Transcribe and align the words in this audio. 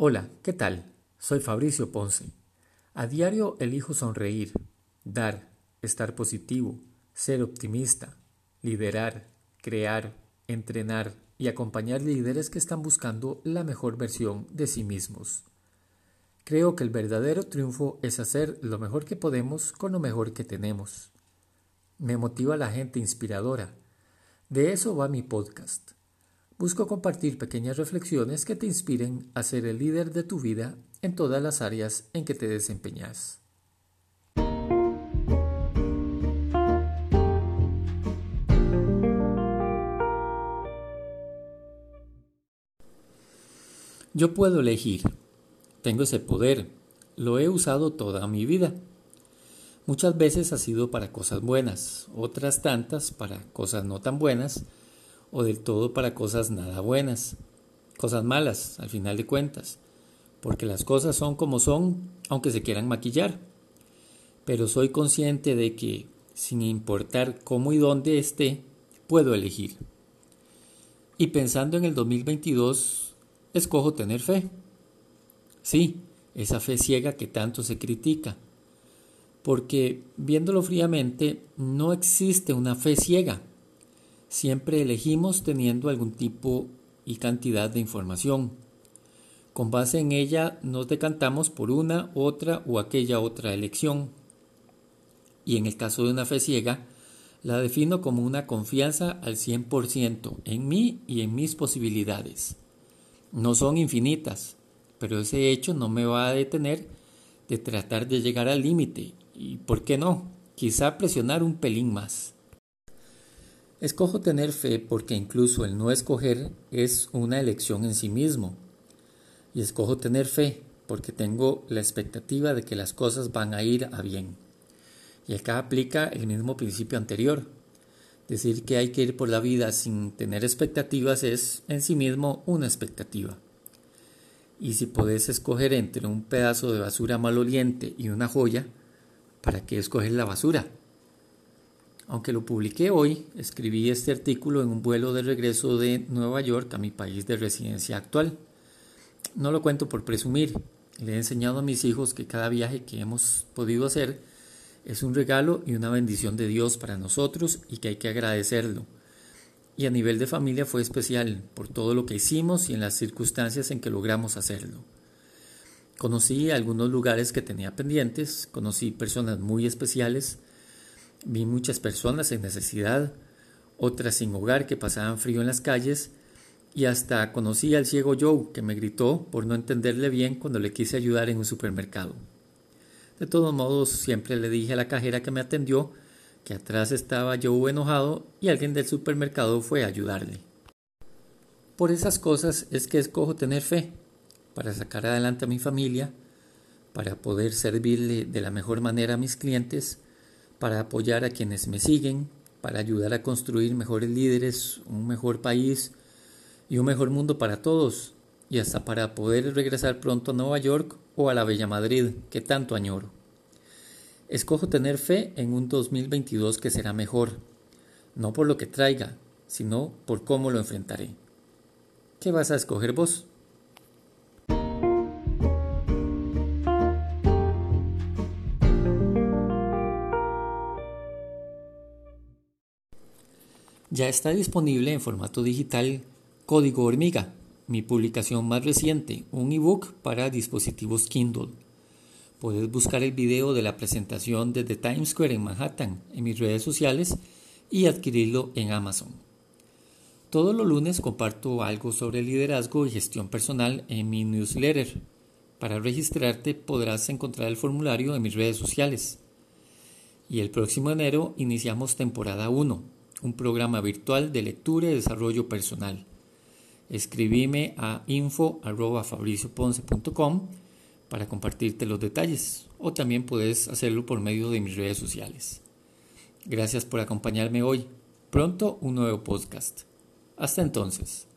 Hola, 0.00 0.30
¿qué 0.44 0.52
tal? 0.52 0.94
Soy 1.18 1.40
Fabricio 1.40 1.90
Ponce. 1.90 2.32
A 2.94 3.08
diario 3.08 3.56
elijo 3.58 3.94
sonreír, 3.94 4.52
dar, 5.02 5.50
estar 5.82 6.14
positivo, 6.14 6.78
ser 7.14 7.42
optimista, 7.42 8.16
liderar, 8.62 9.34
crear, 9.60 10.14
entrenar 10.46 11.16
y 11.36 11.48
acompañar 11.48 12.00
líderes 12.00 12.48
que 12.48 12.60
están 12.60 12.80
buscando 12.80 13.40
la 13.42 13.64
mejor 13.64 13.96
versión 13.96 14.46
de 14.52 14.68
sí 14.68 14.84
mismos. 14.84 15.42
Creo 16.44 16.76
que 16.76 16.84
el 16.84 16.90
verdadero 16.90 17.42
triunfo 17.42 17.98
es 18.00 18.20
hacer 18.20 18.56
lo 18.62 18.78
mejor 18.78 19.04
que 19.04 19.16
podemos 19.16 19.72
con 19.72 19.90
lo 19.90 19.98
mejor 19.98 20.32
que 20.32 20.44
tenemos. 20.44 21.10
Me 21.98 22.16
motiva 22.16 22.56
la 22.56 22.70
gente 22.70 23.00
inspiradora. 23.00 23.74
De 24.48 24.70
eso 24.70 24.94
va 24.94 25.08
mi 25.08 25.24
podcast. 25.24 25.97
Busco 26.58 26.88
compartir 26.88 27.38
pequeñas 27.38 27.76
reflexiones 27.76 28.44
que 28.44 28.56
te 28.56 28.66
inspiren 28.66 29.30
a 29.34 29.44
ser 29.44 29.64
el 29.64 29.78
líder 29.78 30.12
de 30.12 30.24
tu 30.24 30.40
vida 30.40 30.74
en 31.02 31.14
todas 31.14 31.40
las 31.40 31.62
áreas 31.62 32.10
en 32.14 32.24
que 32.24 32.34
te 32.34 32.48
desempeñas. 32.48 33.38
Yo 44.12 44.34
puedo 44.34 44.58
elegir 44.58 45.02
tengo 45.82 46.02
ese 46.02 46.18
poder. 46.18 46.66
Lo 47.16 47.38
he 47.38 47.48
usado 47.48 47.92
toda 47.92 48.26
mi 48.26 48.46
vida. 48.46 48.74
Muchas 49.86 50.18
veces 50.18 50.52
ha 50.52 50.58
sido 50.58 50.90
para 50.90 51.12
cosas 51.12 51.40
buenas, 51.40 52.08
otras 52.16 52.62
tantas 52.62 53.12
para 53.12 53.42
cosas 53.52 53.84
no 53.84 54.00
tan 54.00 54.18
buenas 54.18 54.64
o 55.30 55.42
del 55.42 55.60
todo 55.60 55.92
para 55.92 56.14
cosas 56.14 56.50
nada 56.50 56.80
buenas, 56.80 57.36
cosas 57.96 58.24
malas 58.24 58.78
al 58.80 58.88
final 58.88 59.16
de 59.16 59.26
cuentas, 59.26 59.78
porque 60.40 60.66
las 60.66 60.84
cosas 60.84 61.16
son 61.16 61.34
como 61.34 61.58
son 61.58 62.18
aunque 62.28 62.50
se 62.50 62.62
quieran 62.62 62.88
maquillar. 62.88 63.38
Pero 64.44 64.66
soy 64.68 64.90
consciente 64.90 65.56
de 65.56 65.74
que, 65.74 66.06
sin 66.34 66.62
importar 66.62 67.42
cómo 67.44 67.72
y 67.72 67.78
dónde 67.78 68.18
esté, 68.18 68.62
puedo 69.06 69.34
elegir. 69.34 69.76
Y 71.18 71.28
pensando 71.28 71.76
en 71.76 71.84
el 71.84 71.94
2022, 71.94 73.14
escojo 73.52 73.92
tener 73.92 74.20
fe. 74.20 74.48
Sí, 75.62 75.96
esa 76.34 76.60
fe 76.60 76.78
ciega 76.78 77.14
que 77.14 77.26
tanto 77.26 77.62
se 77.62 77.78
critica. 77.78 78.36
Porque, 79.42 80.02
viéndolo 80.16 80.62
fríamente, 80.62 81.42
no 81.56 81.92
existe 81.92 82.52
una 82.52 82.74
fe 82.74 82.96
ciega. 82.96 83.42
Siempre 84.28 84.82
elegimos 84.82 85.42
teniendo 85.42 85.88
algún 85.88 86.12
tipo 86.12 86.66
y 87.04 87.16
cantidad 87.16 87.70
de 87.70 87.80
información. 87.80 88.52
Con 89.54 89.70
base 89.70 89.98
en 89.98 90.12
ella 90.12 90.58
nos 90.62 90.86
decantamos 90.86 91.50
por 91.50 91.70
una, 91.70 92.10
otra 92.14 92.62
o 92.66 92.78
aquella 92.78 93.20
otra 93.20 93.54
elección. 93.54 94.10
Y 95.44 95.56
en 95.56 95.66
el 95.66 95.76
caso 95.76 96.04
de 96.04 96.12
una 96.12 96.26
fe 96.26 96.40
ciega, 96.40 96.86
la 97.42 97.58
defino 97.58 98.00
como 98.02 98.22
una 98.22 98.46
confianza 98.46 99.12
al 99.22 99.36
100% 99.36 100.36
en 100.44 100.68
mí 100.68 101.00
y 101.06 101.22
en 101.22 101.34
mis 101.34 101.54
posibilidades. 101.54 102.56
No 103.32 103.54
son 103.54 103.78
infinitas, 103.78 104.56
pero 104.98 105.20
ese 105.20 105.50
hecho 105.50 105.72
no 105.72 105.88
me 105.88 106.04
va 106.04 106.28
a 106.28 106.34
detener 106.34 106.86
de 107.48 107.58
tratar 107.58 108.06
de 108.06 108.20
llegar 108.20 108.48
al 108.48 108.62
límite 108.62 109.14
y, 109.34 109.56
¿por 109.56 109.82
qué 109.82 109.96
no? 109.96 110.30
Quizá 110.54 110.98
presionar 110.98 111.42
un 111.42 111.54
pelín 111.54 111.92
más. 111.92 112.34
Escojo 113.80 114.20
tener 114.20 114.50
fe 114.50 114.80
porque 114.80 115.14
incluso 115.14 115.64
el 115.64 115.78
no 115.78 115.92
escoger 115.92 116.50
es 116.72 117.08
una 117.12 117.38
elección 117.38 117.84
en 117.84 117.94
sí 117.94 118.08
mismo. 118.08 118.56
Y 119.54 119.60
escojo 119.60 119.96
tener 119.96 120.26
fe 120.26 120.62
porque 120.88 121.12
tengo 121.12 121.64
la 121.68 121.78
expectativa 121.78 122.54
de 122.54 122.64
que 122.64 122.74
las 122.74 122.92
cosas 122.92 123.30
van 123.30 123.54
a 123.54 123.62
ir 123.62 123.88
a 123.92 124.02
bien. 124.02 124.36
Y 125.28 125.34
acá 125.34 125.58
aplica 125.58 126.08
el 126.08 126.26
mismo 126.26 126.56
principio 126.56 126.98
anterior. 126.98 127.44
Decir 128.26 128.64
que 128.64 128.78
hay 128.78 128.88
que 128.88 129.02
ir 129.02 129.16
por 129.16 129.28
la 129.28 129.38
vida 129.38 129.70
sin 129.70 130.10
tener 130.10 130.42
expectativas 130.42 131.22
es 131.22 131.62
en 131.68 131.80
sí 131.80 131.94
mismo 131.94 132.42
una 132.46 132.66
expectativa. 132.66 133.38
Y 134.58 134.74
si 134.74 134.86
podés 134.86 135.28
escoger 135.28 135.72
entre 135.72 136.08
un 136.08 136.24
pedazo 136.24 136.72
de 136.72 136.80
basura 136.80 137.16
maloliente 137.16 137.94
y 137.96 138.08
una 138.08 138.26
joya, 138.26 138.66
¿para 139.40 139.64
qué 139.64 139.78
escoger 139.78 140.12
la 140.12 140.24
basura? 140.24 140.66
Aunque 142.08 142.32
lo 142.32 142.44
publiqué 142.44 142.90
hoy, 142.90 143.26
escribí 143.36 143.90
este 143.90 144.10
artículo 144.10 144.62
en 144.62 144.68
un 144.68 144.82
vuelo 144.82 145.12
de 145.12 145.22
regreso 145.22 145.78
de 145.78 146.06
Nueva 146.08 146.40
York 146.40 146.74
a 146.74 146.78
mi 146.78 146.90
país 146.90 147.26
de 147.26 147.36
residencia 147.36 147.96
actual. 147.96 148.36
No 149.36 149.52
lo 149.52 149.62
cuento 149.62 149.88
por 149.88 150.04
presumir, 150.04 150.54
le 150.98 151.12
he 151.12 151.16
enseñado 151.16 151.60
a 151.60 151.62
mis 151.62 151.84
hijos 151.84 152.14
que 152.14 152.26
cada 152.26 152.48
viaje 152.48 152.82
que 152.82 152.98
hemos 152.98 153.46
podido 153.54 153.86
hacer 153.86 154.20
es 154.84 155.02
un 155.02 155.14
regalo 155.14 155.62
y 155.66 155.74
una 155.74 155.90
bendición 155.90 156.36
de 156.36 156.48
Dios 156.48 156.78
para 156.78 156.98
nosotros 156.98 157.60
y 157.68 157.76
que 157.76 157.88
hay 157.88 157.96
que 157.96 158.08
agradecerlo 158.08 158.86
y 159.78 159.86
a 159.86 159.90
nivel 159.90 160.18
de 160.18 160.26
familia 160.26 160.66
fue 160.66 160.82
especial 160.82 161.44
por 161.54 161.68
todo 161.68 161.94
lo 161.94 162.04
que 162.04 162.16
hicimos 162.16 162.68
y 162.68 162.74
en 162.74 162.80
las 162.80 162.94
circunstancias 162.94 163.70
en 163.70 163.80
que 163.80 163.90
logramos 163.90 164.36
hacerlo. 164.36 164.82
Conocí 165.98 166.50
algunos 166.50 166.90
lugares 166.90 167.32
que 167.32 167.42
tenía 167.42 167.76
pendientes, 167.76 168.48
conocí 168.50 168.90
personas 168.90 169.38
muy 169.38 169.66
especiales, 169.66 170.40
vi 171.28 171.44
muchas 171.44 171.78
personas 171.78 172.32
en 172.32 172.40
necesidad, 172.42 173.12
otras 173.76 174.16
sin 174.16 174.34
hogar 174.34 174.66
que 174.66 174.76
pasaban 174.76 175.18
frío 175.18 175.42
en 175.42 175.46
las 175.46 175.60
calles 175.60 176.10
y 176.74 176.86
hasta 176.86 177.32
conocí 177.32 177.74
al 177.74 177.86
ciego 177.86 178.16
Joe 178.18 178.48
que 178.52 178.62
me 178.62 178.74
gritó 178.74 179.28
por 179.30 179.46
no 179.46 179.54
entenderle 179.54 180.08
bien 180.08 180.36
cuando 180.36 180.58
le 180.58 180.72
quise 180.72 180.96
ayudar 180.96 181.28
en 181.28 181.36
un 181.36 181.44
supermercado. 181.44 182.14
De 183.20 183.26
todos 183.26 183.52
modos, 183.52 183.90
siempre 183.90 184.36
le 184.36 184.48
dije 184.48 184.72
a 184.72 184.76
la 184.76 184.88
cajera 184.88 185.22
que 185.22 185.30
me 185.30 185.40
atendió 185.40 185.92
que 186.44 186.54
atrás 186.54 186.92
estaba 186.92 187.36
yo 187.36 187.68
enojado 187.68 188.26
y 188.40 188.48
alguien 188.48 188.72
del 188.72 188.86
supermercado 188.86 189.60
fue 189.60 189.84
a 189.84 189.88
ayudarle. 189.88 190.40
Por 191.76 191.92
esas 191.92 192.18
cosas 192.18 192.66
es 192.70 192.88
que 192.88 192.98
escojo 192.98 193.36
tener 193.36 193.62
fe, 193.62 193.92
para 194.54 194.72
sacar 194.72 195.04
adelante 195.04 195.44
a 195.44 195.48
mi 195.48 195.58
familia, 195.58 196.10
para 196.94 197.16
poder 197.16 197.52
servirle 197.52 198.24
de 198.24 198.40
la 198.40 198.50
mejor 198.50 198.80
manera 198.80 199.14
a 199.14 199.18
mis 199.18 199.36
clientes, 199.36 199.98
para 200.58 200.80
apoyar 200.80 201.24
a 201.24 201.30
quienes 201.30 201.68
me 201.68 201.78
siguen, 201.78 202.28
para 202.60 202.80
ayudar 202.80 203.14
a 203.14 203.22
construir 203.22 203.74
mejores 203.74 204.10
líderes, 204.10 204.80
un 204.86 205.06
mejor 205.06 205.40
país 205.40 205.92
y 206.68 206.78
un 206.78 206.86
mejor 206.86 207.10
mundo 207.10 207.38
para 207.38 207.62
todos, 207.62 208.14
y 208.50 208.58
hasta 208.58 208.84
para 208.84 209.14
poder 209.14 209.54
regresar 209.54 210.00
pronto 210.00 210.30
a 210.30 210.34
Nueva 210.34 210.58
York 210.58 210.96
o 211.16 211.30
a 211.30 211.34
la 211.34 211.44
Bella 211.44 211.66
Madrid, 211.66 212.10
que 212.30 212.40
tanto 212.40 212.74
añoro. 212.74 213.10
Escojo 214.28 214.68
tener 214.68 214.98
fe 214.98 215.32
en 215.36 215.52
un 215.52 215.68
2022 215.68 216.58
que 216.58 216.70
será 216.70 216.92
mejor, 216.92 217.38
no 218.14 218.32
por 218.32 218.46
lo 218.46 218.56
que 218.56 218.66
traiga, 218.66 219.16
sino 219.46 219.92
por 220.06 220.24
cómo 220.24 220.50
lo 220.50 220.58
enfrentaré. 220.58 221.10
¿Qué 222.20 222.32
vas 222.32 222.50
a 222.50 222.56
escoger 222.56 222.92
vos? 222.92 223.24
Ya 233.90 234.06
está 234.06 234.30
disponible 234.30 234.92
en 234.92 235.00
formato 235.00 235.42
digital 235.42 236.02
Código 236.44 236.84
Hormiga, 236.84 237.32
mi 237.68 237.80
publicación 237.80 238.46
más 238.46 238.62
reciente, 238.62 239.24
un 239.32 239.50
ebook 239.50 239.94
para 240.02 240.28
dispositivos 240.28 241.06
Kindle. 241.06 241.48
Puedes 242.38 242.70
buscar 242.70 243.02
el 243.02 243.12
video 243.12 243.54
de 243.54 243.62
la 243.62 243.78
presentación 243.78 244.52
desde 244.52 244.76
Times 244.76 245.08
Square 245.08 245.32
en 245.32 245.42
Manhattan 245.42 246.02
en 246.12 246.22
mis 246.22 246.38
redes 246.38 246.62
sociales 246.62 247.16
y 247.70 247.86
adquirirlo 247.86 248.50
en 248.54 248.72
Amazon. 248.72 249.08
Todos 250.28 250.54
los 250.54 250.66
lunes 250.66 251.00
comparto 251.00 251.62
algo 251.62 251.90
sobre 251.90 252.20
liderazgo 252.20 252.84
y 252.84 252.90
gestión 252.90 253.28
personal 253.28 253.86
en 253.88 254.10
mi 254.10 254.22
newsletter. 254.22 255.00
Para 255.58 255.78
registrarte 255.78 256.52
podrás 256.52 257.08
encontrar 257.08 257.48
el 257.48 257.56
formulario 257.56 258.14
en 258.14 258.20
mis 258.20 258.34
redes 258.34 258.58
sociales. 258.58 259.20
Y 260.28 260.40
el 260.40 260.50
próximo 260.50 260.90
enero 260.90 261.32
iniciamos 261.38 261.96
temporada 261.96 262.50
1, 262.50 262.97
un 263.22 263.32
programa 263.32 263.80
virtual 263.80 264.30
de 264.32 264.42
lectura 264.42 264.90
y 264.90 264.94
desarrollo 264.94 265.48
personal. 265.48 266.04
Escribime 266.90 267.74
a 267.76 268.02
info.fabricioponce.com 268.06 270.48
para 271.08 271.28
compartirte 271.28 271.86
los 271.86 272.00
detalles 272.00 272.66
o 272.78 272.92
también 272.92 273.24
puedes 273.24 273.68
hacerlo 273.68 274.04
por 274.06 274.20
medio 274.20 274.50
de 274.50 274.60
mis 274.60 274.76
redes 274.76 274.98
sociales. 274.98 275.62
Gracias 276.44 276.84
por 276.84 277.00
acompañarme 277.00 277.62
hoy. 277.62 277.86
Pronto 278.30 278.78
un 278.80 278.94
nuevo 278.94 279.24
podcast. 279.24 279.82
Hasta 280.36 280.62
entonces. 280.62 281.27